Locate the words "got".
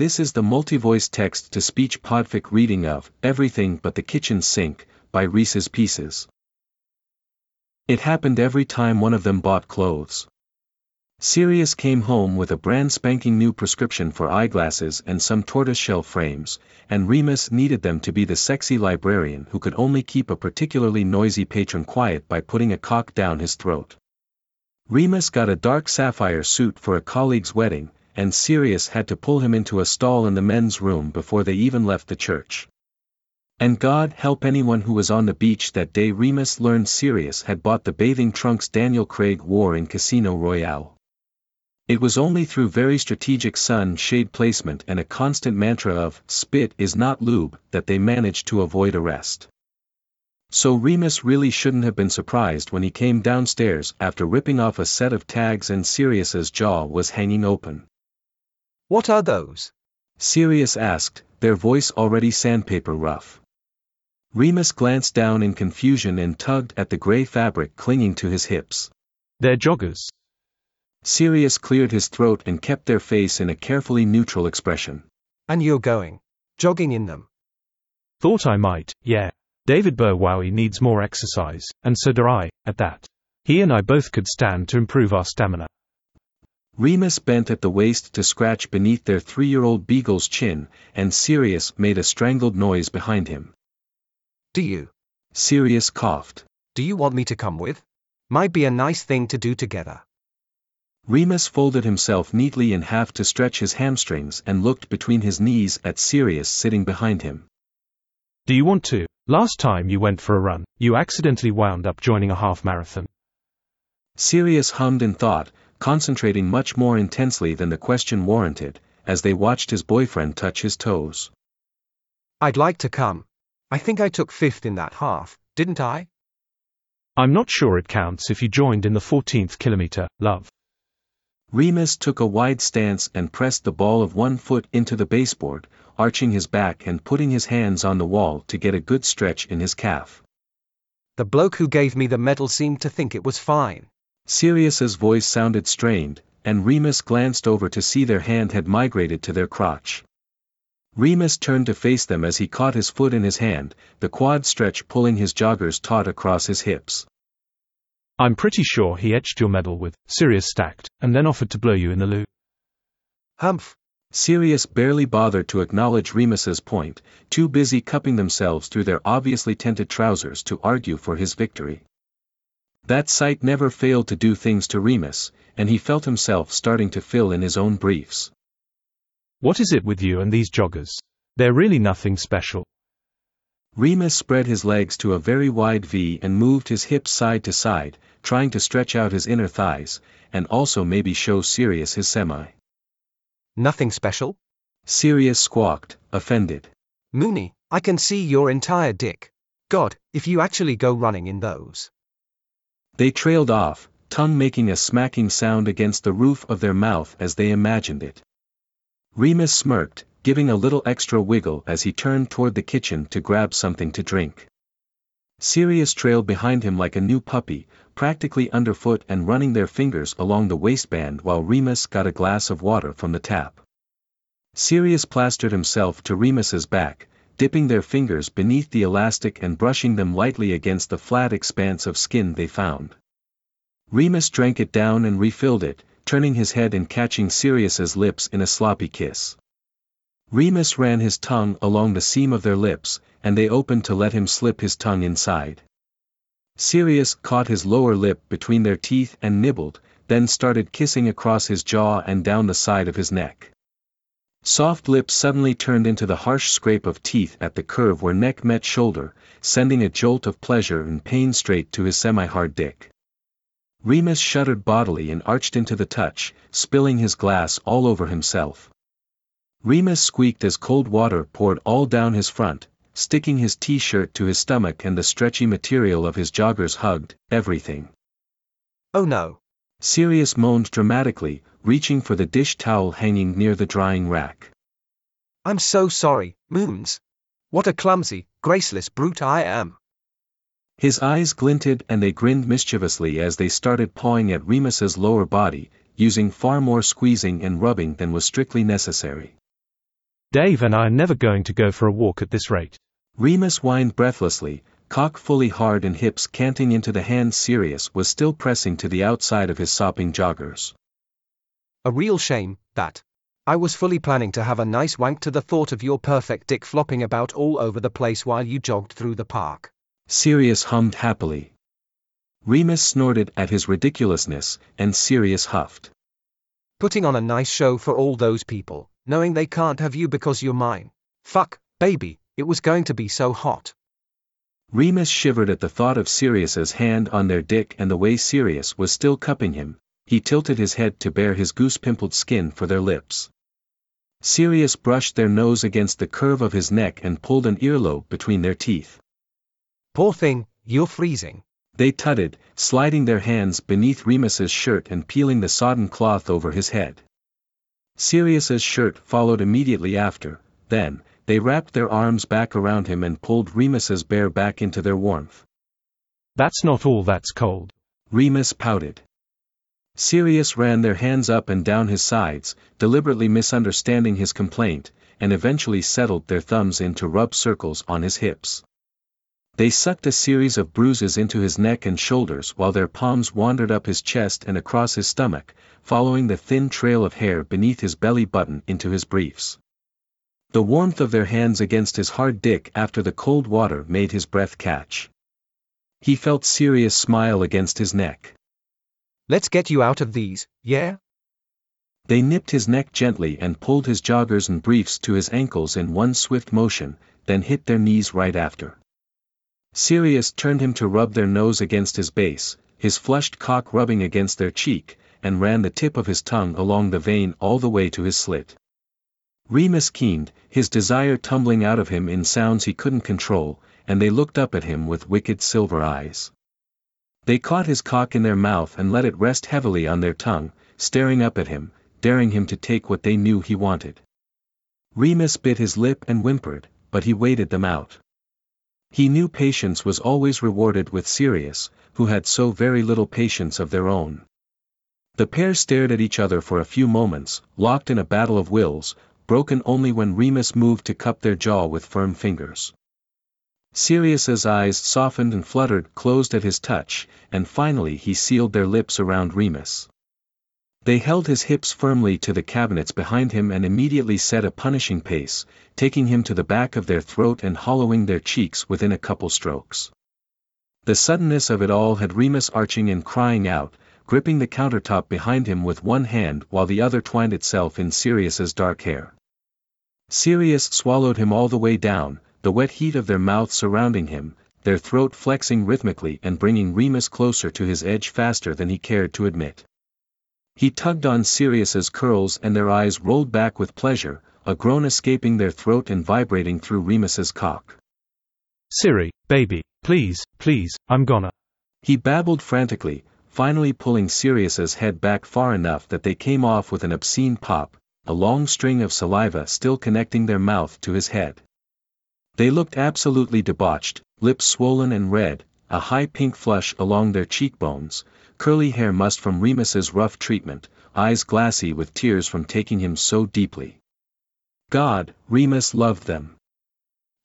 25.28-25.50, 221.86-222.06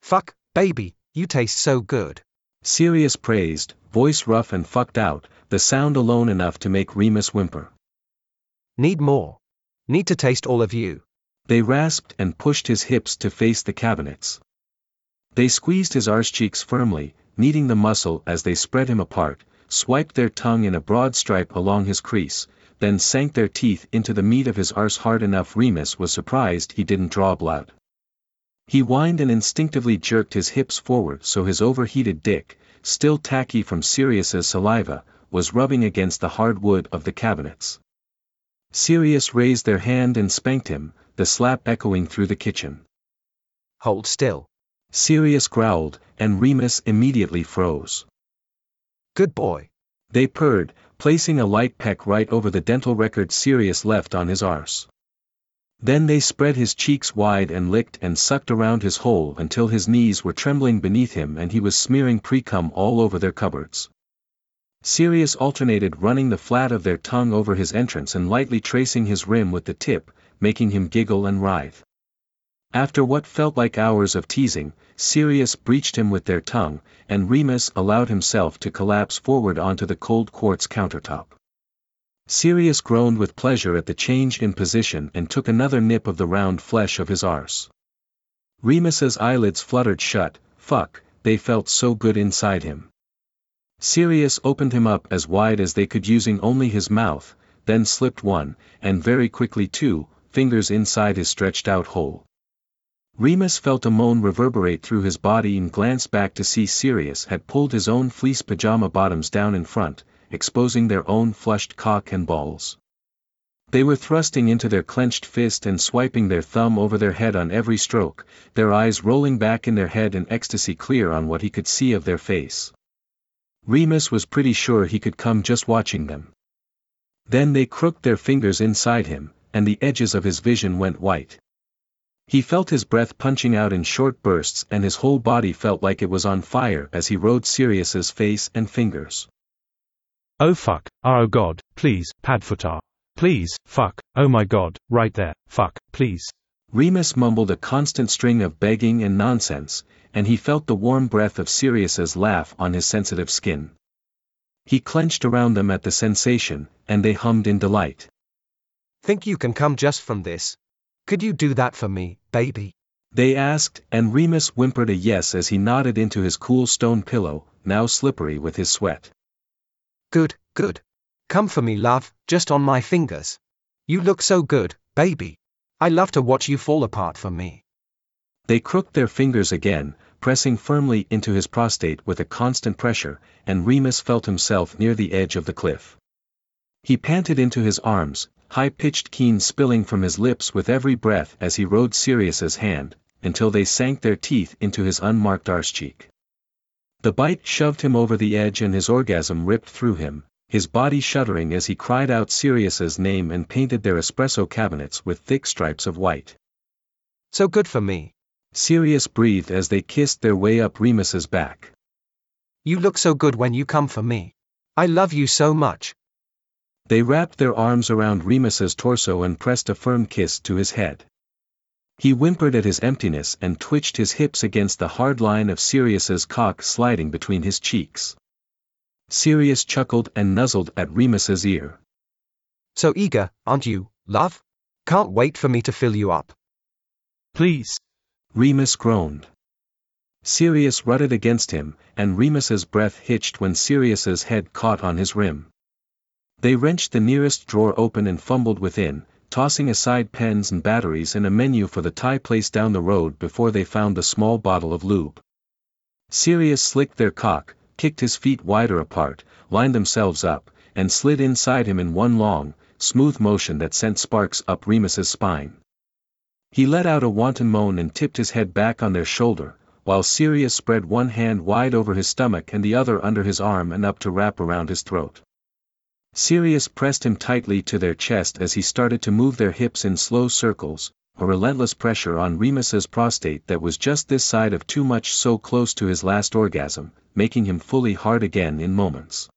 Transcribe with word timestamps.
Fuck, 0.01 0.35
baby, 0.53 0.95
you 1.13 1.25
taste 1.25 1.57
so 1.57 1.79
good. 1.79 2.21
Sirius 2.63 3.15
praised, 3.15 3.73
voice 3.91 4.27
rough 4.27 4.51
and 4.51 4.67
fucked 4.67 4.97
out, 4.97 5.27
the 5.50 5.59
sound 5.59 5.95
alone 5.95 6.29
enough 6.29 6.59
to 6.59 6.69
make 6.69 6.95
Remus 6.95 7.33
whimper. 7.33 7.71
Need 8.77 9.00
more. 9.00 9.38
Need 9.87 10.07
to 10.07 10.15
taste 10.15 10.47
all 10.47 10.63
of 10.63 10.73
you. 10.73 11.03
They 11.45 11.61
rasped 11.61 12.15
and 12.17 12.35
pushed 12.35 12.65
his 12.65 12.81
hips 12.81 13.17
to 13.17 13.29
face 13.29 13.61
the 13.61 13.73
cabinets. 13.73 14.39
They 15.35 15.47
squeezed 15.47 15.93
his 15.93 16.07
arse 16.07 16.31
cheeks 16.31 16.63
firmly, 16.63 17.13
kneading 17.37 17.67
the 17.67 17.75
muscle 17.75 18.23
as 18.25 18.41
they 18.41 18.55
spread 18.55 18.89
him 18.89 18.99
apart, 18.99 19.43
swiped 19.67 20.15
their 20.15 20.29
tongue 20.29 20.63
in 20.63 20.73
a 20.73 20.81
broad 20.81 21.15
stripe 21.15 21.55
along 21.55 21.85
his 21.85 22.01
crease, 22.01 22.47
then 22.79 22.97
sank 22.97 23.33
their 23.33 23.47
teeth 23.47 23.85
into 23.91 24.11
the 24.11 24.23
meat 24.23 24.47
of 24.47 24.55
his 24.55 24.71
arse 24.71 24.97
hard 24.97 25.21
enough 25.21 25.55
Remus 25.55 25.99
was 25.99 26.11
surprised 26.11 26.71
he 26.71 26.83
didn't 26.83 27.11
draw 27.11 27.35
blood. 27.35 27.71
He 28.65 28.79
whined 28.79 29.21
and 29.21 29.29
instinctively 29.29 29.97
jerked 29.97 30.33
his 30.33 30.49
hips 30.49 30.79
forward 30.79 31.23
so 31.23 31.43
his 31.43 31.61
overheated 31.61 32.23
dick, 32.23 32.57
still 32.81 33.19
tacky 33.19 33.61
from 33.61 33.83
Sirius's 33.83 34.47
saliva, 34.47 35.03
was 35.29 35.53
rubbing 35.53 35.83
against 35.83 36.21
the 36.21 36.29
hard 36.29 36.63
wood 36.63 36.87
of 36.91 37.03
the 37.03 37.11
cabinets. 37.11 37.79
Sirius 38.77 39.34
raised 39.34 39.65
their 39.65 39.77
hand 39.77 40.17
and 40.17 40.29
spanked 40.29 40.67
him, 40.67 40.91
the 41.15 41.25
slap 41.25 41.65
echoing 41.65 42.08
through 42.08 42.27
the 42.27 42.36
kitchen. 42.36 42.82
Hold 43.79 44.05
still. 44.05 44.48
Sirius 44.91 45.48
growled, 45.48 45.98
and 46.20 46.41
Remus 46.41 46.82
immediately 46.86 47.41
froze. 47.41 48.05
Good 49.15 49.34
boy. 49.34 49.70
They 50.12 50.27
purred, 50.27 50.74
placing 50.98 51.39
a 51.39 51.46
light 51.46 51.77
peck 51.77 52.05
right 52.05 52.27
over 52.29 52.50
the 52.50 52.60
dental 52.60 52.98
record 52.98 53.32
Sirius 53.32 53.86
left 53.86 54.13
on 54.13 54.27
his 54.27 54.44
arse. 54.44 54.89
Then 55.79 56.05
they 56.05 56.20
spread 56.20 56.58
his 56.58 56.75
cheeks 56.75 57.15
wide 57.15 57.51
and 57.51 57.72
licked 57.72 57.98
and 58.01 58.20
sucked 58.20 58.51
around 58.51 58.84
his 58.84 58.98
hole 58.98 59.36
until 59.38 59.70
his 59.70 59.88
knees 59.88 60.25
were 60.25 60.34
trembling 60.34 60.82
beneath 60.82 61.13
him 61.13 61.38
and 61.38 61.50
he 61.50 61.62
was 61.62 61.77
smearing 61.77 62.20
pre-cum 62.20 62.74
all 62.75 63.00
over 63.00 63.20
their 63.20 63.32
cupboards. 63.32 63.89
Sirius 64.87 65.33
alternated 65.33 66.03
running 66.03 66.29
the 66.29 66.37
flat 66.37 66.71
of 66.71 66.83
their 66.83 66.99
tongue 66.99 67.33
over 67.33 67.55
his 67.55 67.73
entrance 67.73 68.13
and 68.13 68.29
lightly 68.29 68.59
tracing 68.59 69.07
his 69.07 69.27
rim 69.27 69.51
with 69.51 69.65
the 69.65 69.73
tip, 69.73 70.11
making 70.39 70.69
him 70.69 70.89
giggle 70.89 71.25
and 71.25 71.41
writhe. 71.41 71.83
After 72.71 73.03
what 73.03 73.25
felt 73.25 73.57
like 73.57 73.79
hours 73.79 74.13
of 74.13 74.27
teasing, 74.27 74.73
Sirius 74.95 75.55
breached 75.55 75.97
him 75.97 76.11
with 76.11 76.25
their 76.25 76.39
tongue, 76.39 76.81
and 77.09 77.31
Remus 77.31 77.71
allowed 77.75 78.09
himself 78.09 78.59
to 78.59 78.69
collapse 78.69 79.17
forward 79.17 79.57
onto 79.57 79.87
the 79.87 79.95
cold 79.95 80.31
quartz 80.31 80.67
countertop. 80.67 81.33
Sirius 82.27 82.81
groaned 82.81 83.17
with 83.17 83.35
pleasure 83.35 83.75
at 83.75 83.87
the 83.87 83.95
change 83.95 84.39
in 84.39 84.53
position 84.53 85.09
and 85.15 85.27
took 85.27 85.47
another 85.47 85.81
nip 85.81 86.05
of 86.05 86.17
the 86.17 86.27
round 86.27 86.61
flesh 86.61 86.99
of 86.99 87.07
his 87.07 87.23
arse. 87.23 87.71
Remus's 88.61 89.17
eyelids 89.17 89.63
fluttered 89.63 89.99
shut, 89.99 90.37
fuck, 90.57 91.01
they 91.23 91.37
felt 91.37 91.69
so 91.69 91.95
good 91.95 92.17
inside 92.17 92.61
him. 92.61 92.91
Sirius 93.86 94.39
opened 94.44 94.74
him 94.74 94.88
up 94.88 95.08
as 95.12 95.27
wide 95.27 95.60
as 95.60 95.74
they 95.74 95.86
could 95.86 96.08
using 96.08 96.39
only 96.39 96.70
his 96.70 96.89
mouth, 96.89 97.36
then 97.67 97.86
slipped 97.86 98.24
one, 98.24 98.55
and 98.82 99.03
very 99.03 99.29
quickly 99.29 99.67
two, 99.67 100.08
fingers 100.32 100.72
inside 100.72 101.17
his 101.17 101.29
stretched 101.29 101.67
out 101.67 101.86
hole. 101.86 102.25
Remus 103.20 103.60
felt 103.60 103.86
a 103.86 103.91
moan 103.91 104.24
reverberate 104.24 104.82
through 104.82 105.03
his 105.03 105.17
body 105.17 105.55
and 105.55 105.72
glanced 105.72 106.10
back 106.10 106.34
to 106.34 106.44
see 106.44 106.65
Sirius 106.65 107.25
had 107.25 107.46
pulled 107.46 107.74
his 107.74 107.88
own 107.88 108.10
fleece 108.10 108.41
pajama 108.41 108.89
bottoms 108.89 109.29
down 109.29 109.53
in 109.53 109.63
front, 109.65 110.03
exposing 110.32 110.88
their 110.88 111.08
own 111.08 111.32
flushed 111.32 111.75
cock 111.75 112.12
and 112.12 112.25
balls. 112.25 112.77
They 113.70 113.84
were 113.84 113.96
thrusting 113.96 114.48
into 114.48 114.67
their 114.67 114.84
clenched 114.84 115.27
fist 115.27 115.67
and 115.67 115.79
swiping 115.79 116.27
their 116.27 116.41
thumb 116.41 116.79
over 116.79 116.98
their 116.98 117.13
head 117.13 117.36
on 117.36 117.51
every 117.51 117.77
stroke, 117.77 118.25
their 118.55 118.74
eyes 118.74 119.03
rolling 119.03 119.38
back 119.38 119.67
in 119.67 119.75
their 119.75 119.89
head 119.89 120.15
in 120.15 120.25
ecstasy 120.32 120.74
clear 120.74 121.12
on 121.12 121.27
what 121.27 121.44
he 121.44 121.51
could 121.51 121.67
see 121.67 121.94
of 121.94 122.03
their 122.03 122.17
face. 122.17 122.74
Remus 123.67 124.12
was 124.12 124.25
pretty 124.25 124.53
sure 124.53 124.86
he 124.86 125.00
could 125.00 125.17
come 125.17 125.43
just 125.43 125.67
watching 125.67 126.07
them. 126.07 126.31
Then 127.27 127.53
they 127.53 127.65
crooked 127.65 128.03
their 128.03 128.17
fingers 128.17 128.62
inside 128.62 129.07
him, 129.07 129.34
and 129.53 129.65
the 129.65 129.79
edges 129.81 130.13
of 130.13 130.24
his 130.24 130.39
vision 130.39 130.77
went 130.77 131.01
white. 131.01 131.39
He 132.27 132.41
felt 132.41 132.69
his 132.69 132.86
breath 132.86 133.17
punching 133.17 133.55
out 133.55 133.74
in 133.74 133.84
short 133.84 134.22
bursts 134.22 134.65
and 134.72 134.84
his 134.84 134.95
whole 134.95 135.19
body 135.19 135.53
felt 135.53 135.84
like 135.84 136.01
it 136.01 136.10
was 136.10 136.25
on 136.25 136.41
fire 136.41 136.89
as 136.91 137.07
he 137.07 137.17
rode 137.17 137.45
Sirius's 137.45 138.10
face 138.10 138.50
and 138.55 138.69
fingers. 138.69 139.27
Oh 140.39 140.53
fuck, 140.55 140.89
oh 141.03 141.27
god, 141.27 141.62
please, 141.75 142.12
Padfootar. 142.24 142.79
Please, 143.15 143.55
fuck, 143.65 144.01
oh 144.15 144.27
my 144.27 144.43
god, 144.43 144.77
right 144.89 145.13
there, 145.13 145.34
fuck, 145.48 145.77
please. 145.91 146.29
Remus 146.75 147.15
mumbled 147.15 147.51
a 147.51 147.55
constant 147.55 148.12
string 148.12 148.41
of 148.41 148.60
begging 148.60 149.01
and 149.01 149.17
nonsense, 149.17 149.86
and 150.13 150.27
he 150.27 150.36
felt 150.36 150.67
the 150.67 150.75
warm 150.75 151.08
breath 151.08 151.39
of 151.39 151.48
Sirius's 151.48 152.17
laugh 152.17 152.53
on 152.60 152.74
his 152.74 152.86
sensitive 152.86 153.29
skin. 153.29 153.72
He 154.65 154.82
clenched 154.82 155.24
around 155.24 155.53
them 155.53 155.72
at 155.72 155.84
the 155.84 155.91
sensation, 155.91 156.67
and 156.86 157.01
they 157.01 157.13
hummed 157.13 157.48
in 157.48 157.60
delight. 157.60 158.10
Think 159.03 159.25
you 159.25 159.38
can 159.38 159.53
come 159.53 159.77
just 159.77 160.01
from 160.01 160.24
this? 160.24 160.58
Could 161.08 161.24
you 161.24 161.32
do 161.32 161.53
that 161.53 161.77
for 161.77 161.88
me, 161.88 162.20
baby? 162.34 162.74
They 163.13 163.38
asked, 163.38 163.82
and 163.89 164.13
Remus 164.13 164.50
whimpered 164.50 164.89
a 164.89 164.96
yes 164.96 165.34
as 165.34 165.48
he 165.48 165.58
nodded 165.58 165.98
into 165.98 166.24
his 166.24 166.36
cool 166.36 166.67
stone 166.67 167.03
pillow, 167.03 167.46
now 167.63 167.86
slippery 167.86 168.38
with 168.38 168.58
his 168.58 168.70
sweat. 168.70 169.10
Good, 170.12 170.36
good. 170.55 170.82
Come 171.29 171.48
for 171.48 171.62
me, 171.62 171.77
love, 171.77 172.13
just 172.27 172.51
on 172.51 172.62
my 172.62 172.82
fingers. 172.82 173.39
You 173.88 174.01
look 174.01 174.22
so 174.22 174.44
good, 174.44 174.75
baby. 174.94 175.38
I 175.82 175.89
love 175.89 176.12
to 176.12 176.22
watch 176.22 176.48
you 176.48 176.58
fall 176.58 176.86
apart 176.86 177.17
for 177.17 177.29
me. 177.29 177.65
They 178.48 178.62
crooked 178.62 178.94
their 178.94 179.10
fingers 179.10 179.51
again, 179.51 179.96
pressing 180.22 180.55
firmly 180.55 181.05
into 181.10 181.34
his 181.34 181.48
prostate 181.48 182.08
with 182.08 182.22
a 182.22 182.25
constant 182.25 182.77
pressure, 182.77 183.20
and 183.46 183.65
Remus 183.65 184.00
felt 184.00 184.25
himself 184.25 184.79
near 184.79 184.96
the 184.96 185.12
edge 185.12 185.36
of 185.36 185.44
the 185.46 185.53
cliff. 185.53 185.98
He 186.84 186.96
panted 186.96 187.39
into 187.39 187.60
his 187.60 187.79
arms, 187.79 188.29
high-pitched 188.51 189.12
keen 189.12 189.41
spilling 189.41 189.84
from 189.84 190.01
his 190.01 190.17
lips 190.17 190.53
with 190.53 190.70
every 190.70 190.96
breath 190.96 191.36
as 191.41 191.55
he 191.58 191.65
rode 191.65 191.94
Sirius's 191.94 192.55
hand, 192.55 192.96
until 193.22 193.51
they 193.51 193.65
sank 193.65 194.00
their 194.00 194.15
teeth 194.15 194.55
into 194.62 194.84
his 194.84 195.01
unmarked 195.01 195.50
arse 195.50 195.72
cheek. 195.72 196.08
The 197.01 197.12
bite 197.12 197.46
shoved 197.46 197.82
him 197.82 197.98
over 197.98 198.15
the 198.15 198.38
edge 198.38 198.62
and 198.62 198.74
his 198.74 198.88
orgasm 198.88 199.46
ripped 199.46 199.70
through 199.70 199.96
him, 199.96 200.24
his 200.47 200.67
body 200.67 200.99
shuddering 201.01 201.53
as 201.53 201.65
he 201.65 201.75
cried 201.75 202.09
out 202.09 202.31
Sirius's 202.31 202.97
name 202.97 203.31
and 203.31 203.49
painted 203.49 203.83
their 203.83 203.95
espresso 203.95 204.49
cabinets 204.49 205.05
with 205.05 205.19
thick 205.19 205.45
stripes 205.45 205.85
of 205.85 205.97
white. 205.97 206.37
So 207.31 207.47
good 207.47 207.67
for 207.67 207.81
me. 207.81 208.13
Sirius 208.53 209.07
breathed 209.07 209.51
as 209.51 209.67
they 209.67 209.81
kissed 209.81 210.21
their 210.21 210.35
way 210.35 210.61
up 210.61 210.79
Remus's 210.79 211.27
back. 211.27 211.71
You 212.63 212.79
look 212.79 212.97
so 212.97 213.13
good 213.13 213.35
when 213.35 213.53
you 213.53 213.65
come 213.65 213.87
for 213.87 214.01
me. 214.01 214.33
I 214.77 214.85
love 214.85 215.11
you 215.11 215.27
so 215.27 215.53
much. 215.53 215.93
They 216.87 217.01
wrapped 217.01 217.37
their 217.37 217.53
arms 217.53 217.89
around 217.89 218.23
Remus's 218.23 218.75
torso 218.75 219.23
and 219.23 219.39
pressed 219.39 219.69
a 219.69 219.75
firm 219.75 220.05
kiss 220.05 220.39
to 220.41 220.55
his 220.55 220.71
head. 220.71 221.03
He 221.97 222.11
whimpered 222.11 222.55
at 222.55 222.65
his 222.65 222.79
emptiness 222.79 223.35
and 223.41 223.59
twitched 223.59 223.97
his 223.97 224.11
hips 224.11 224.43
against 224.43 224.79
the 224.79 224.87
hard 224.87 225.19
line 225.19 225.49
of 225.49 225.59
Sirius's 225.59 226.25
cock 226.25 226.61
sliding 226.61 227.11
between 227.11 227.43
his 227.43 227.59
cheeks. 227.59 228.15
Sirius 229.09 229.65
chuckled 229.65 230.09
and 230.15 230.33
nuzzled 230.33 230.71
at 230.75 230.91
Remus's 230.91 231.45
ear. 231.45 231.79
So 232.75 232.91
eager, 232.95 233.29
aren't 233.45 233.65
you, 233.65 233.89
love? 234.07 234.41
Can't 234.85 235.12
wait 235.12 235.38
for 235.38 235.47
me 235.47 235.62
to 235.62 235.71
fill 235.71 235.95
you 235.95 236.12
up. 236.12 236.33
Please. 237.33 237.77
Remus 238.33 238.75
groaned. 238.75 239.27
Sirius 240.24 240.85
rutted 240.88 241.12
against 241.12 241.51
him, 241.51 241.77
and 241.95 242.17
Remus's 242.17 242.65
breath 242.65 242.97
hitched 242.97 243.39
when 243.39 243.53
Sirius's 243.53 244.24
head 244.24 244.53
caught 244.53 244.83
on 244.83 244.97
his 244.97 245.15
rim. 245.15 245.47
They 246.39 246.55
wrenched 246.55 246.91
the 246.91 247.00
nearest 247.00 247.47
drawer 247.47 247.74
open 247.79 248.07
and 248.07 248.21
fumbled 248.21 248.59
within, 248.59 249.05
tossing 249.29 249.69
aside 249.69 250.12
pens 250.12 250.51
and 250.51 250.63
batteries 250.63 251.15
and 251.15 251.25
a 251.25 251.29
menu 251.29 251.67
for 251.67 251.81
the 251.81 251.91
Thai 251.91 252.17
place 252.17 252.50
down 252.50 252.74
the 252.74 252.81
road 252.81 253.19
before 253.19 253.51
they 253.51 253.63
found 253.63 253.95
the 253.95 254.03
small 254.03 254.38
bottle 254.38 254.74
of 254.74 254.83
lube. 254.83 255.21
Sirius 256.09 256.62
slicked 256.62 256.97
their 256.97 257.12
cock, 257.12 257.55
kicked 257.77 258.00
his 258.00 258.15
feet 258.15 258.44
wider 258.44 258.79
apart, 258.79 259.24
lined 259.50 259.75
themselves 259.75 260.24
up, 260.24 260.50
and 260.75 260.91
slid 260.91 261.22
inside 261.22 261.67
him 261.67 261.79
in 261.79 261.94
one 261.94 262.17
long, 262.17 262.53
smooth 262.77 263.20
motion 263.20 263.58
that 263.60 263.74
sent 263.74 264.00
sparks 264.00 264.41
up 264.48 264.65
Remus's 264.65 265.10
spine. 265.10 265.55
He 266.51 266.65
let 266.65 266.86
out 266.86 267.03
a 267.03 267.10
wanton 267.10 267.48
moan 267.48 267.77
and 267.77 267.94
tipped 267.94 268.17
his 268.17 268.32
head 268.32 268.53
back 268.53 268.82
on 268.82 268.94
their 268.94 269.05
shoulder, 269.05 269.55
while 269.84 270.03
Sirius 270.03 270.53
spread 270.53 270.86
one 270.86 271.10
hand 271.10 271.46
wide 271.46 271.75
over 271.75 271.94
his 271.94 272.08
stomach 272.08 272.53
and 272.53 272.63
the 272.63 272.75
other 272.75 273.03
under 273.05 273.24
his 273.24 273.39
arm 273.39 273.72
and 273.72 273.86
up 273.86 274.00
to 274.00 274.10
wrap 274.10 274.39
around 274.39 274.70
his 274.70 274.82
throat. 274.82 275.22
Sirius 276.13 276.67
pressed 276.67 277.05
him 277.05 277.17
tightly 277.17 277.62
to 277.63 277.77
their 277.77 277.94
chest 277.94 278.41
as 278.41 278.53
he 278.53 278.62
started 278.62 279.01
to 279.01 279.12
move 279.12 279.38
their 279.38 279.51
hips 279.51 279.86
in 279.86 279.98
slow 279.98 280.27
circles, 280.27 280.91
a 281.17 281.25
relentless 281.25 281.74
pressure 281.74 282.19
on 282.19 282.38
Remus's 282.38 282.88
prostate 282.88 283.48
that 283.48 283.62
was 283.62 283.77
just 283.77 284.10
this 284.10 284.25
side 284.25 284.53
of 284.53 284.67
too 284.67 284.84
much 284.84 285.13
so 285.13 285.38
close 285.38 285.74
to 285.75 285.86
his 285.86 286.03
last 286.03 286.36
orgasm, 286.36 286.91
making 287.15 287.45
him 287.45 287.57
fully 287.57 287.93
hard 287.93 288.22
again 288.22 288.60
in 288.60 288.74
moments. 288.74 289.29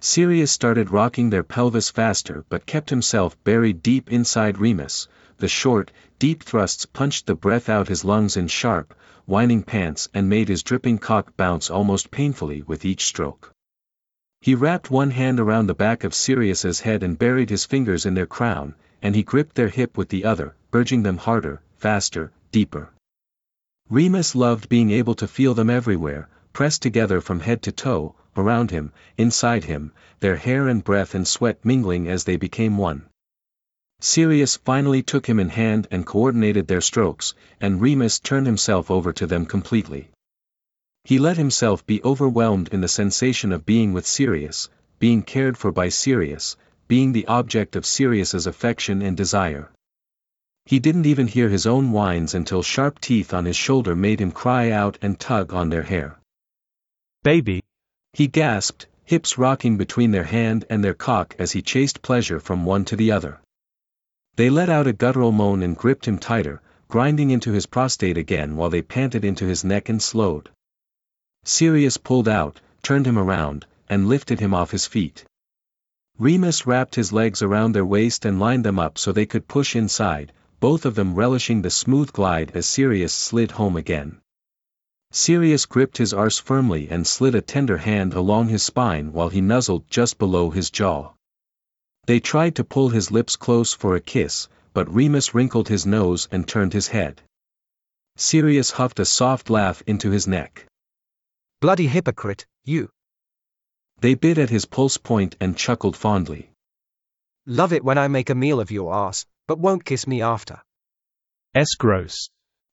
Sirius 0.00 0.52
started 0.52 0.90
rocking 0.90 1.30
their 1.30 1.42
pelvis 1.42 1.90
faster 1.90 2.44
but 2.48 2.66
kept 2.66 2.90
himself 2.90 3.36
buried 3.42 3.82
deep 3.82 4.12
inside 4.12 4.58
Remus, 4.58 5.08
the 5.38 5.48
short, 5.48 5.90
deep 6.20 6.44
thrusts 6.44 6.86
punched 6.86 7.26
the 7.26 7.34
breath 7.34 7.68
out 7.68 7.88
his 7.88 8.04
lungs 8.04 8.36
in 8.36 8.46
sharp, 8.46 8.94
whining 9.26 9.64
pants 9.64 10.08
and 10.14 10.28
made 10.28 10.48
his 10.48 10.62
dripping 10.62 10.98
cock 10.98 11.36
bounce 11.36 11.70
almost 11.70 12.12
painfully 12.12 12.62
with 12.62 12.84
each 12.84 13.04
stroke. 13.04 13.50
He 14.40 14.54
wrapped 14.54 14.92
one 14.92 15.10
hand 15.10 15.40
around 15.40 15.66
the 15.66 15.74
back 15.74 16.04
of 16.04 16.14
Sirius's 16.14 16.80
head 16.80 17.02
and 17.02 17.18
buried 17.18 17.50
his 17.50 17.64
fingers 17.64 18.06
in 18.06 18.14
their 18.14 18.26
crown, 18.26 18.76
and 19.04 19.14
he 19.14 19.22
gripped 19.22 19.54
their 19.54 19.68
hip 19.68 19.98
with 19.98 20.08
the 20.08 20.24
other, 20.24 20.54
urging 20.72 21.02
them 21.02 21.18
harder, 21.18 21.60
faster, 21.76 22.32
deeper. 22.50 22.90
Remus 23.90 24.34
loved 24.34 24.66
being 24.70 24.90
able 24.90 25.14
to 25.14 25.28
feel 25.28 25.52
them 25.52 25.68
everywhere, 25.68 26.26
pressed 26.54 26.80
together 26.80 27.20
from 27.20 27.40
head 27.40 27.60
to 27.60 27.70
toe, 27.70 28.14
around 28.34 28.70
him, 28.70 28.90
inside 29.18 29.64
him, 29.64 29.92
their 30.20 30.36
hair 30.36 30.68
and 30.68 30.82
breath 30.82 31.14
and 31.14 31.28
sweat 31.28 31.62
mingling 31.62 32.08
as 32.08 32.24
they 32.24 32.36
became 32.36 32.78
one. 32.78 33.04
Sirius 34.00 34.56
finally 34.56 35.02
took 35.02 35.26
him 35.26 35.38
in 35.38 35.50
hand 35.50 35.86
and 35.90 36.06
coordinated 36.06 36.66
their 36.66 36.80
strokes, 36.80 37.34
and 37.60 37.82
Remus 37.82 38.18
turned 38.18 38.46
himself 38.46 38.90
over 38.90 39.12
to 39.12 39.26
them 39.26 39.44
completely. 39.44 40.08
He 41.04 41.18
let 41.18 41.36
himself 41.36 41.84
be 41.84 42.02
overwhelmed 42.02 42.68
in 42.68 42.80
the 42.80 42.88
sensation 42.88 43.52
of 43.52 43.66
being 43.66 43.92
with 43.92 44.06
Sirius, 44.06 44.70
being 44.98 45.22
cared 45.22 45.58
for 45.58 45.70
by 45.70 45.90
Sirius, 45.90 46.56
being 46.88 47.12
the 47.12 47.26
object 47.26 47.76
of 47.76 47.86
Sirius's 47.86 48.46
affection 48.46 49.02
and 49.02 49.16
desire. 49.16 49.70
He 50.66 50.78
didn't 50.78 51.06
even 51.06 51.26
hear 51.26 51.48
his 51.48 51.66
own 51.66 51.92
whines 51.92 52.34
until 52.34 52.62
sharp 52.62 53.00
teeth 53.00 53.34
on 53.34 53.44
his 53.44 53.56
shoulder 53.56 53.94
made 53.94 54.20
him 54.20 54.32
cry 54.32 54.70
out 54.70 54.98
and 55.02 55.20
tug 55.20 55.52
on 55.52 55.68
their 55.68 55.82
hair. 55.82 56.18
Baby. 57.22 57.62
He 58.12 58.28
gasped, 58.28 58.86
hips 59.04 59.36
rocking 59.36 59.76
between 59.76 60.10
their 60.10 60.24
hand 60.24 60.64
and 60.70 60.82
their 60.82 60.94
cock 60.94 61.34
as 61.38 61.52
he 61.52 61.60
chased 61.62 62.02
pleasure 62.02 62.40
from 62.40 62.64
one 62.64 62.84
to 62.86 62.96
the 62.96 63.12
other. 63.12 63.40
They 64.36 64.50
let 64.50 64.68
out 64.68 64.86
a 64.86 64.92
guttural 64.92 65.32
moan 65.32 65.62
and 65.62 65.76
gripped 65.76 66.06
him 66.06 66.18
tighter, 66.18 66.62
grinding 66.88 67.30
into 67.30 67.52
his 67.52 67.66
prostate 67.66 68.16
again 68.16 68.56
while 68.56 68.70
they 68.70 68.82
panted 68.82 69.24
into 69.24 69.46
his 69.46 69.64
neck 69.64 69.88
and 69.88 70.02
slowed. 70.02 70.50
Sirius 71.44 71.98
pulled 71.98 72.28
out, 72.28 72.60
turned 72.82 73.06
him 73.06 73.18
around, 73.18 73.66
and 73.88 74.08
lifted 74.08 74.40
him 74.40 74.54
off 74.54 74.70
his 74.70 74.86
feet. 74.86 75.24
Remus 76.18 76.64
wrapped 76.64 76.94
his 76.94 77.12
legs 77.12 77.42
around 77.42 77.72
their 77.72 77.84
waist 77.84 78.24
and 78.24 78.38
lined 78.38 78.64
them 78.64 78.78
up 78.78 78.98
so 78.98 79.10
they 79.10 79.26
could 79.26 79.48
push 79.48 79.74
inside, 79.74 80.32
both 80.60 80.84
of 80.84 80.94
them 80.94 81.16
relishing 81.16 81.62
the 81.62 81.70
smooth 81.70 82.12
glide 82.12 82.52
as 82.54 82.66
Sirius 82.66 83.12
slid 83.12 83.50
home 83.50 83.76
again. 83.76 84.20
Sirius 85.10 85.66
gripped 85.66 85.98
his 85.98 86.14
arse 86.14 86.38
firmly 86.38 86.88
and 86.88 87.04
slid 87.04 87.34
a 87.34 87.40
tender 87.40 87.78
hand 87.78 88.14
along 88.14 88.48
his 88.48 88.62
spine 88.62 89.12
while 89.12 89.28
he 89.28 89.40
nuzzled 89.40 89.90
just 89.90 90.18
below 90.18 90.50
his 90.50 90.70
jaw. 90.70 91.12
They 92.06 92.20
tried 92.20 92.56
to 92.56 92.64
pull 92.64 92.90
his 92.90 93.10
lips 93.10 93.34
close 93.34 93.72
for 93.72 93.96
a 93.96 94.00
kiss, 94.00 94.48
but 94.72 94.92
Remus 94.94 95.34
wrinkled 95.34 95.68
his 95.68 95.84
nose 95.84 96.28
and 96.30 96.46
turned 96.46 96.74
his 96.74 96.88
head. 96.88 97.22
Sirius 98.16 98.70
huffed 98.70 99.00
a 99.00 99.04
soft 99.04 99.50
laugh 99.50 99.82
into 99.86 100.10
his 100.10 100.28
neck. 100.28 100.66
Bloody 101.60 101.88
hypocrite, 101.88 102.46
you. 102.64 102.90
They 104.04 104.12
bit 104.12 104.36
at 104.36 104.50
his 104.50 104.66
pulse 104.66 104.98
point 104.98 105.34
and 105.40 105.56
chuckled 105.56 105.96
fondly. 105.96 106.50
Love 107.46 107.72
it 107.72 107.82
when 107.82 107.96
I 107.96 108.06
make 108.08 108.28
a 108.28 108.34
meal 108.34 108.60
of 108.60 108.70
your 108.70 108.92
ass, 108.92 109.24
but 109.48 109.58
won't 109.58 109.86
kiss 109.86 110.06
me 110.06 110.20
after. 110.20 110.60
S 111.54 111.68
gross. 111.78 112.28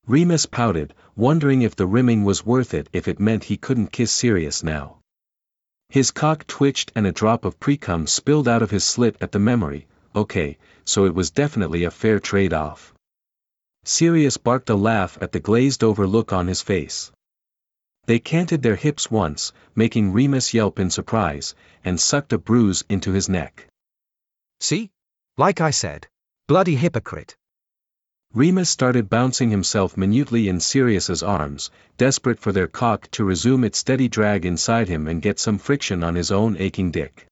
Remus 0.05 0.45
pouted, 0.45 0.93
wondering 1.15 1.61
if 1.61 1.77
the 1.77 1.87
rimming 1.87 2.25
was 2.25 2.45
worth 2.45 2.73
it 2.73 2.89
if 2.91 3.07
it 3.07 3.21
meant 3.21 3.45
he 3.45 3.55
couldn't 3.55 3.93
kiss 3.93 4.11
Sirius 4.11 4.61
now. 4.61 4.99
His 5.87 6.11
cock 6.11 6.47
twitched 6.47 6.91
and 6.95 7.07
a 7.07 7.13
drop 7.13 7.45
of 7.45 7.61
precum 7.61 8.07
spilled 8.07 8.49
out 8.49 8.61
of 8.61 8.71
his 8.71 8.83
slit 8.83 9.15
at 9.21 9.31
the 9.31 9.39
memory, 9.39 9.87
okay, 10.13 10.57
so 10.83 11.05
it 11.05 11.15
was 11.15 11.31
definitely 11.31 11.85
a 11.85 11.91
fair 11.91 12.19
trade-off. 12.19 12.93
Sirius 13.85 14.35
barked 14.35 14.69
a 14.69 14.75
laugh 14.75 15.17
at 15.21 15.31
the 15.31 15.39
glazed-over 15.39 16.05
look 16.05 16.33
on 16.33 16.47
his 16.47 16.61
face. 16.61 17.09
They 18.05 18.19
canted 18.19 18.63
their 18.63 18.75
hips 18.75 19.11
once, 19.11 19.53
making 19.75 20.11
Remus 20.11 20.53
yelp 20.53 20.79
in 20.79 20.89
surprise, 20.89 21.55
and 21.85 21.99
sucked 21.99 22.33
a 22.33 22.37
bruise 22.37 22.83
into 22.89 23.11
his 23.11 23.29
neck. 23.29 23.67
See? 24.59 24.89
Like 25.37 25.61
I 25.61 25.71
said. 25.71 26.07
Bloody 26.47 26.75
hypocrite. 26.75 27.35
Remus 28.33 28.69
started 28.69 29.09
bouncing 29.09 29.49
himself 29.49 29.97
minutely 29.97 30.47
in 30.47 30.59
Sirius's 30.59 31.21
arms, 31.21 31.69
desperate 31.97 32.39
for 32.39 32.51
their 32.51 32.67
cock 32.67 33.09
to 33.11 33.23
resume 33.23 33.63
its 33.63 33.77
steady 33.77 34.07
drag 34.07 34.45
inside 34.45 34.87
him 34.87 35.07
and 35.07 35.21
get 35.21 35.37
some 35.37 35.57
friction 35.57 36.03
on 36.03 36.15
his 36.15 36.31
own 36.31 36.55
aching 36.57 36.91
dick. 36.91 37.27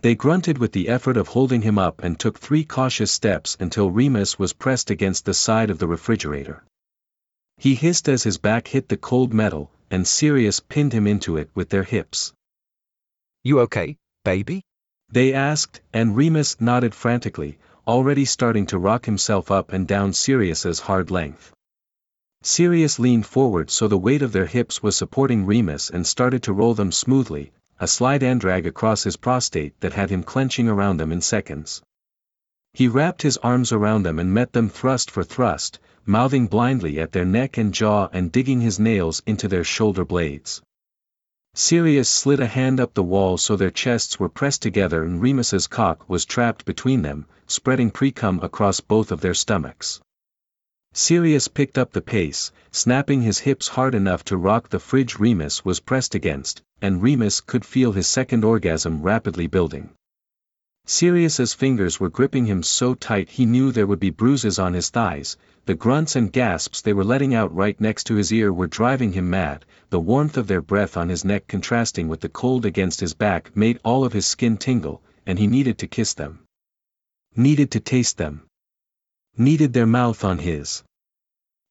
They 0.00 0.14
grunted 0.14 0.58
with 0.58 0.72
the 0.72 0.88
effort 0.88 1.16
of 1.16 1.28
holding 1.28 1.62
him 1.62 1.78
up 1.78 2.02
and 2.02 2.18
took 2.18 2.38
three 2.38 2.64
cautious 2.64 3.10
steps 3.10 3.56
until 3.58 3.90
Remus 3.90 4.38
was 4.38 4.52
pressed 4.52 4.90
against 4.90 5.24
the 5.24 5.34
side 5.34 5.70
of 5.70 5.78
the 5.78 5.88
refrigerator. 5.88 6.62
He 7.62 7.76
hissed 7.76 8.08
as 8.08 8.24
his 8.24 8.38
back 8.38 8.66
hit 8.66 8.88
the 8.88 8.96
cold 8.96 9.32
metal, 9.32 9.70
and 9.88 10.04
Sirius 10.04 10.58
pinned 10.58 10.92
him 10.92 11.06
into 11.06 11.36
it 11.36 11.48
with 11.54 11.68
their 11.68 11.84
hips. 11.84 12.32
You 13.44 13.60
okay, 13.60 13.98
baby? 14.24 14.64
They 15.12 15.32
asked, 15.32 15.80
and 15.92 16.16
Remus 16.16 16.60
nodded 16.60 16.92
frantically, 16.92 17.58
already 17.86 18.24
starting 18.24 18.66
to 18.66 18.80
rock 18.80 19.06
himself 19.06 19.52
up 19.52 19.72
and 19.72 19.86
down 19.86 20.12
Sirius's 20.12 20.80
hard 20.80 21.12
length. 21.12 21.52
Sirius 22.42 22.98
leaned 22.98 23.26
forward 23.26 23.70
so 23.70 23.86
the 23.86 23.96
weight 23.96 24.22
of 24.22 24.32
their 24.32 24.46
hips 24.46 24.82
was 24.82 24.96
supporting 24.96 25.46
Remus 25.46 25.88
and 25.88 26.04
started 26.04 26.42
to 26.42 26.52
roll 26.52 26.74
them 26.74 26.90
smoothly, 26.90 27.52
a 27.78 27.86
slide 27.86 28.24
and 28.24 28.40
drag 28.40 28.66
across 28.66 29.04
his 29.04 29.16
prostate 29.16 29.80
that 29.82 29.92
had 29.92 30.10
him 30.10 30.24
clenching 30.24 30.68
around 30.68 30.96
them 30.96 31.12
in 31.12 31.20
seconds. 31.20 31.80
He 32.74 32.88
wrapped 32.88 33.20
his 33.20 33.36
arms 33.38 33.70
around 33.70 34.02
them 34.04 34.18
and 34.18 34.32
met 34.32 34.54
them 34.54 34.70
thrust 34.70 35.10
for 35.10 35.22
thrust, 35.22 35.78
mouthing 36.06 36.46
blindly 36.46 36.98
at 36.98 37.12
their 37.12 37.26
neck 37.26 37.58
and 37.58 37.74
jaw 37.74 38.08
and 38.14 38.32
digging 38.32 38.62
his 38.62 38.80
nails 38.80 39.22
into 39.26 39.46
their 39.46 39.62
shoulder 39.62 40.06
blades. 40.06 40.62
Sirius 41.54 42.08
slid 42.08 42.40
a 42.40 42.46
hand 42.46 42.80
up 42.80 42.94
the 42.94 43.02
wall 43.02 43.36
so 43.36 43.56
their 43.56 43.70
chests 43.70 44.18
were 44.18 44.30
pressed 44.30 44.62
together 44.62 45.04
and 45.04 45.20
Remus's 45.20 45.66
cock 45.66 46.08
was 46.08 46.24
trapped 46.24 46.64
between 46.64 47.02
them, 47.02 47.26
spreading 47.46 47.90
precum 47.90 48.40
across 48.42 48.80
both 48.80 49.12
of 49.12 49.20
their 49.20 49.34
stomachs. 49.34 50.00
Sirius 50.94 51.48
picked 51.48 51.76
up 51.76 51.92
the 51.92 52.00
pace, 52.00 52.52
snapping 52.70 53.20
his 53.20 53.40
hips 53.40 53.68
hard 53.68 53.94
enough 53.94 54.24
to 54.24 54.38
rock 54.38 54.70
the 54.70 54.80
fridge 54.80 55.18
Remus 55.18 55.62
was 55.62 55.78
pressed 55.80 56.14
against, 56.14 56.62
and 56.80 57.02
Remus 57.02 57.42
could 57.42 57.66
feel 57.66 57.92
his 57.92 58.06
second 58.06 58.44
orgasm 58.44 59.02
rapidly 59.02 59.46
building. 59.46 59.90
Sirius's 60.84 61.54
fingers 61.54 62.00
were 62.00 62.10
gripping 62.10 62.46
him 62.46 62.62
so 62.62 62.94
tight 62.94 63.30
he 63.30 63.46
knew 63.46 63.72
there 63.72 63.86
would 63.86 64.00
be 64.00 64.10
bruises 64.10 64.58
on 64.58 64.74
his 64.74 64.90
thighs, 64.90 65.36
the 65.64 65.74
grunts 65.74 66.16
and 66.16 66.32
gasps 66.32 66.82
they 66.82 66.92
were 66.92 67.04
letting 67.04 67.34
out 67.34 67.54
right 67.54 67.80
next 67.80 68.04
to 68.04 68.16
his 68.16 68.32
ear 68.32 68.52
were 68.52 68.66
driving 68.66 69.12
him 69.12 69.30
mad, 69.30 69.64
the 69.90 70.00
warmth 70.00 70.36
of 70.36 70.48
their 70.48 70.60
breath 70.60 70.96
on 70.96 71.08
his 71.08 71.24
neck 71.24 71.46
contrasting 71.46 72.08
with 72.08 72.20
the 72.20 72.28
cold 72.28 72.66
against 72.66 73.00
his 73.00 73.14
back 73.14 73.56
made 73.56 73.78
all 73.84 74.04
of 74.04 74.12
his 74.12 74.26
skin 74.26 74.56
tingle, 74.56 75.00
and 75.24 75.38
he 75.38 75.46
needed 75.46 75.78
to 75.78 75.86
kiss 75.86 76.14
them. 76.14 76.40
Needed 77.36 77.70
to 77.70 77.80
taste 77.80 78.18
them. 78.18 78.42
Needed 79.36 79.72
their 79.72 79.86
mouth 79.86 80.24
on 80.24 80.38
his. 80.38 80.82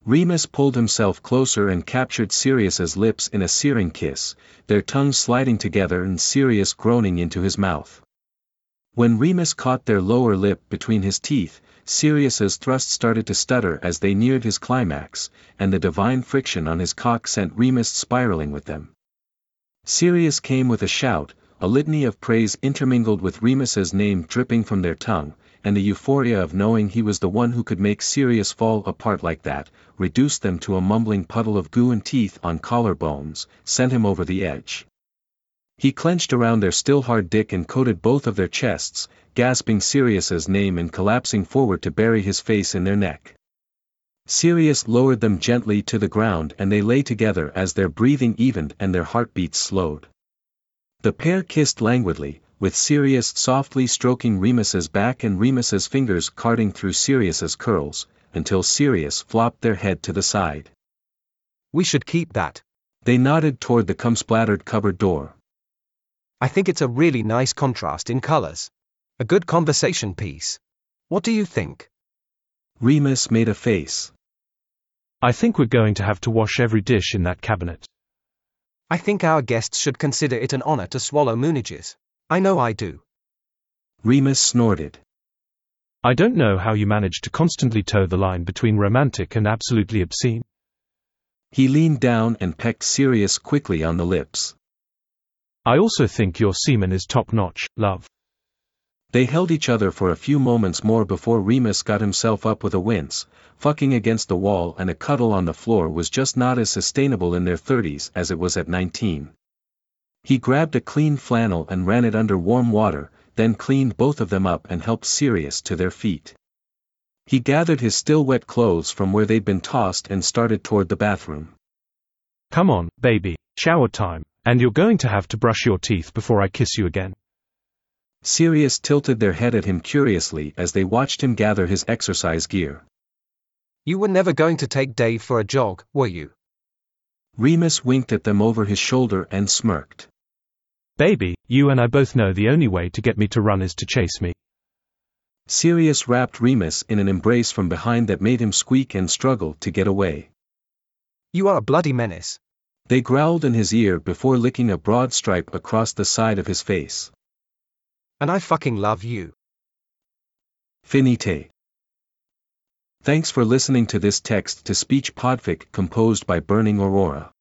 Remus 0.05 0.45
pulled 0.45 0.75
himself 0.75 1.21
closer 1.21 1.67
and 1.67 1.85
captured 1.85 2.31
Sirius's 2.31 2.97
lips 2.97 3.27
in 3.27 3.41
a 3.41 3.47
searing 3.47 3.91
kiss, 3.91 4.35
their 4.67 4.81
tongues 4.81 5.17
sliding 5.17 5.57
together 5.57 6.01
and 6.03 6.19
Sirius 6.19 6.73
groaning 6.73 7.19
into 7.19 7.41
his 7.41 7.57
mouth. 7.57 8.01
When 8.93 9.19
Remus 9.19 9.53
caught 9.53 9.85
their 9.85 10.01
lower 10.01 10.35
lip 10.35 10.61
between 10.67 11.01
his 11.01 11.17
teeth, 11.17 11.61
Sirius's 11.85 12.57
thrust 12.57 12.91
started 12.91 13.25
to 13.27 13.33
stutter 13.33 13.79
as 13.81 13.99
they 13.99 14.13
neared 14.13 14.43
his 14.43 14.57
climax, 14.57 15.29
and 15.57 15.71
the 15.71 15.79
divine 15.79 16.23
friction 16.23 16.67
on 16.67 16.79
his 16.79 16.91
cock 16.91 17.25
sent 17.25 17.53
Remus 17.55 17.87
spiraling 17.87 18.51
with 18.51 18.65
them. 18.65 18.89
Sirius 19.85 20.41
came 20.41 20.67
with 20.67 20.83
a 20.83 20.87
shout, 20.87 21.33
a 21.61 21.69
litany 21.69 22.03
of 22.03 22.19
praise 22.19 22.57
intermingled 22.61 23.21
with 23.21 23.41
Remus's 23.41 23.93
name 23.93 24.23
dripping 24.23 24.65
from 24.65 24.81
their 24.81 24.95
tongue, 24.95 25.35
and 25.63 25.77
the 25.77 25.81
euphoria 25.81 26.43
of 26.43 26.53
knowing 26.53 26.89
he 26.89 27.01
was 27.01 27.19
the 27.19 27.29
one 27.29 27.53
who 27.53 27.63
could 27.63 27.79
make 27.79 28.01
Sirius 28.01 28.51
fall 28.51 28.83
apart 28.85 29.23
like 29.23 29.43
that, 29.43 29.69
reduced 29.97 30.41
them 30.41 30.59
to 30.59 30.75
a 30.75 30.81
mumbling 30.81 31.23
puddle 31.23 31.57
of 31.57 31.71
goo 31.71 31.91
and 31.91 32.03
teeth 32.03 32.37
on 32.43 32.59
collarbones, 32.59 33.47
sent 33.63 33.93
him 33.93 34.05
over 34.05 34.25
the 34.25 34.45
edge. 34.45 34.85
He 35.81 35.91
clenched 35.91 36.31
around 36.31 36.59
their 36.59 36.71
still 36.71 37.01
hard 37.01 37.27
dick 37.27 37.51
and 37.51 37.67
coated 37.67 38.03
both 38.03 38.27
of 38.27 38.35
their 38.35 38.47
chests, 38.47 39.07
gasping 39.33 39.81
Sirius's 39.81 40.47
name 40.47 40.77
and 40.77 40.93
collapsing 40.93 41.43
forward 41.43 41.81
to 41.81 41.89
bury 41.89 42.21
his 42.21 42.39
face 42.39 42.75
in 42.75 42.83
their 42.83 42.95
neck. 42.95 43.33
Sirius 44.27 44.87
lowered 44.87 45.21
them 45.21 45.39
gently 45.39 45.81
to 45.81 45.97
the 45.97 46.07
ground 46.07 46.53
and 46.59 46.71
they 46.71 46.83
lay 46.83 47.01
together 47.01 47.51
as 47.55 47.73
their 47.73 47.89
breathing 47.89 48.35
evened 48.37 48.75
and 48.79 48.93
their 48.93 49.03
heartbeats 49.03 49.57
slowed. 49.57 50.05
The 51.01 51.13
pair 51.13 51.41
kissed 51.41 51.81
languidly, 51.81 52.41
with 52.59 52.75
Sirius 52.75 53.33
softly 53.35 53.87
stroking 53.87 54.37
Remus's 54.37 54.87
back 54.87 55.23
and 55.23 55.39
Remus's 55.39 55.87
fingers 55.87 56.29
carting 56.29 56.71
through 56.71 56.93
Sirius's 56.93 57.55
curls, 57.55 58.05
until 58.35 58.61
Sirius 58.61 59.23
flopped 59.23 59.61
their 59.61 59.73
head 59.73 60.03
to 60.03 60.13
the 60.13 60.21
side. 60.21 60.69
We 61.73 61.83
should 61.83 62.05
keep 62.05 62.33
that. 62.33 62.61
They 63.01 63.17
nodded 63.17 63.59
toward 63.59 63.87
the 63.87 63.95
cum-splattered 63.95 64.63
cupboard 64.63 64.99
door. 64.99 65.33
I 66.43 66.47
think 66.47 66.69
it's 66.69 66.81
a 66.81 66.87
really 66.87 67.21
nice 67.21 67.53
contrast 67.53 68.09
in 68.09 68.19
colors. 68.19 68.71
A 69.19 69.23
good 69.23 69.45
conversation 69.45 70.15
piece. 70.15 70.59
What 71.07 71.23
do 71.23 71.31
you 71.31 71.45
think? 71.45 71.87
Remus 72.79 73.29
made 73.29 73.47
a 73.47 73.53
face. 73.53 74.11
I 75.21 75.33
think 75.33 75.59
we're 75.59 75.65
going 75.65 75.93
to 75.95 76.03
have 76.03 76.19
to 76.21 76.31
wash 76.31 76.59
every 76.59 76.81
dish 76.81 77.13
in 77.13 77.23
that 77.23 77.41
cabinet. 77.41 77.85
I 78.89 78.97
think 78.97 79.23
our 79.23 79.43
guests 79.43 79.77
should 79.77 79.99
consider 79.99 80.35
it 80.35 80.53
an 80.53 80.63
honor 80.63 80.87
to 80.87 80.99
swallow 80.99 81.35
moonages. 81.35 81.95
I 82.27 82.39
know 82.39 82.57
I 82.57 82.73
do. 82.73 83.03
Remus 84.03 84.39
snorted. 84.39 84.97
I 86.03 86.15
don't 86.15 86.35
know 86.35 86.57
how 86.57 86.73
you 86.73 86.87
manage 86.87 87.21
to 87.21 87.29
constantly 87.29 87.83
toe 87.83 88.07
the 88.07 88.17
line 88.17 88.45
between 88.45 88.77
romantic 88.77 89.35
and 89.35 89.45
absolutely 89.45 90.01
obscene. 90.01 90.41
He 91.51 91.67
leaned 91.67 91.99
down 91.99 92.37
and 92.39 92.57
pecked 92.57 92.81
Sirius 92.81 93.37
quickly 93.37 93.83
on 93.83 93.97
the 93.97 94.07
lips. 94.07 94.55
I 95.63 95.77
also 95.77 96.07
think 96.07 96.39
your 96.39 96.55
semen 96.55 96.91
is 96.91 97.05
top 97.05 97.33
notch, 97.33 97.67
love. 97.77 98.07
They 99.11 99.25
held 99.25 99.51
each 99.51 99.69
other 99.69 99.91
for 99.91 100.09
a 100.09 100.15
few 100.15 100.39
moments 100.39 100.83
more 100.83 101.05
before 101.05 101.39
Remus 101.39 101.83
got 101.83 102.01
himself 102.01 102.47
up 102.47 102.63
with 102.63 102.73
a 102.73 102.79
wince, 102.79 103.27
fucking 103.57 103.93
against 103.93 104.27
the 104.27 104.35
wall 104.35 104.75
and 104.79 104.89
a 104.89 104.95
cuddle 104.95 105.31
on 105.33 105.45
the 105.45 105.53
floor 105.53 105.87
was 105.87 106.09
just 106.09 106.35
not 106.35 106.57
as 106.57 106.71
sustainable 106.71 107.35
in 107.35 107.43
their 107.43 107.57
thirties 107.57 108.09
as 108.15 108.31
it 108.31 108.39
was 108.39 108.57
at 108.57 108.67
nineteen. 108.67 109.29
He 110.23 110.39
grabbed 110.39 110.75
a 110.75 110.81
clean 110.81 111.15
flannel 111.15 111.67
and 111.69 111.85
ran 111.85 112.05
it 112.05 112.15
under 112.15 112.39
warm 112.39 112.71
water, 112.71 113.11
then 113.35 113.53
cleaned 113.53 113.97
both 113.97 114.19
of 114.19 114.29
them 114.29 114.47
up 114.47 114.65
and 114.71 114.81
helped 114.81 115.05
Sirius 115.05 115.61
to 115.63 115.75
their 115.75 115.91
feet. 115.91 116.33
He 117.27 117.39
gathered 117.39 117.81
his 117.81 117.95
still 117.95 118.25
wet 118.25 118.47
clothes 118.47 118.89
from 118.89 119.13
where 119.13 119.27
they'd 119.27 119.45
been 119.45 119.61
tossed 119.61 120.09
and 120.09 120.25
started 120.25 120.63
toward 120.63 120.89
the 120.89 120.95
bathroom. 120.95 121.53
Come 122.49 122.71
on, 122.71 122.89
baby, 122.99 123.35
shower 123.57 123.87
time. 123.87 124.23
And 124.45 124.59
you're 124.59 124.71
going 124.71 124.97
to 124.99 125.07
have 125.07 125.27
to 125.29 125.37
brush 125.37 125.65
your 125.65 125.77
teeth 125.77 126.13
before 126.13 126.41
I 126.41 126.47
kiss 126.47 126.77
you 126.77 126.87
again. 126.87 127.13
Sirius 128.23 128.79
tilted 128.79 129.19
their 129.19 129.33
head 129.33 129.55
at 129.55 129.65
him 129.65 129.79
curiously 129.79 130.53
as 130.57 130.71
they 130.71 130.83
watched 130.83 131.21
him 131.21 131.35
gather 131.35 131.67
his 131.67 131.85
exercise 131.87 132.47
gear. 132.47 132.83
You 133.85 133.99
were 133.99 134.07
never 134.07 134.33
going 134.33 134.57
to 134.57 134.67
take 134.67 134.95
Dave 134.95 135.21
for 135.21 135.39
a 135.39 135.43
jog, 135.43 135.83
were 135.93 136.07
you? 136.07 136.31
Remus 137.37 137.83
winked 137.83 138.11
at 138.11 138.23
them 138.23 138.41
over 138.41 138.65
his 138.65 138.77
shoulder 138.77 139.27
and 139.31 139.49
smirked. 139.49 140.07
Baby, 140.97 141.35
you 141.47 141.69
and 141.69 141.79
I 141.79 141.87
both 141.87 142.15
know 142.15 142.33
the 142.33 142.49
only 142.49 142.67
way 142.67 142.89
to 142.89 143.01
get 143.01 143.17
me 143.17 143.27
to 143.29 143.41
run 143.41 143.61
is 143.61 143.73
to 143.75 143.85
chase 143.85 144.21
me. 144.21 144.33
Sirius 145.47 146.07
wrapped 146.07 146.39
Remus 146.39 146.83
in 146.83 146.99
an 146.99 147.07
embrace 147.07 147.51
from 147.51 147.69
behind 147.69 148.09
that 148.09 148.21
made 148.21 148.39
him 148.39 148.51
squeak 148.51 148.95
and 148.95 149.09
struggle 149.09 149.55
to 149.61 149.71
get 149.71 149.87
away. 149.87 150.29
You 151.33 151.47
are 151.47 151.57
a 151.57 151.61
bloody 151.61 151.93
menace. 151.93 152.39
They 152.91 152.99
growled 152.99 153.45
in 153.45 153.53
his 153.53 153.73
ear 153.73 154.01
before 154.01 154.37
licking 154.37 154.69
a 154.69 154.77
broad 154.77 155.13
stripe 155.13 155.55
across 155.55 155.93
the 155.93 156.03
side 156.03 156.39
of 156.39 156.45
his 156.45 156.61
face. 156.61 157.09
And 158.19 158.29
I 158.29 158.39
fucking 158.39 158.75
love 158.75 159.05
you. 159.05 159.31
Finite. 160.83 161.49
Thanks 163.01 163.31
for 163.31 163.45
listening 163.45 163.85
to 163.87 163.99
this 163.99 164.19
text 164.19 164.65
to 164.65 164.75
speech 164.75 165.15
podfic 165.15 165.71
composed 165.71 166.27
by 166.27 166.41
Burning 166.41 166.81
Aurora. 166.81 167.31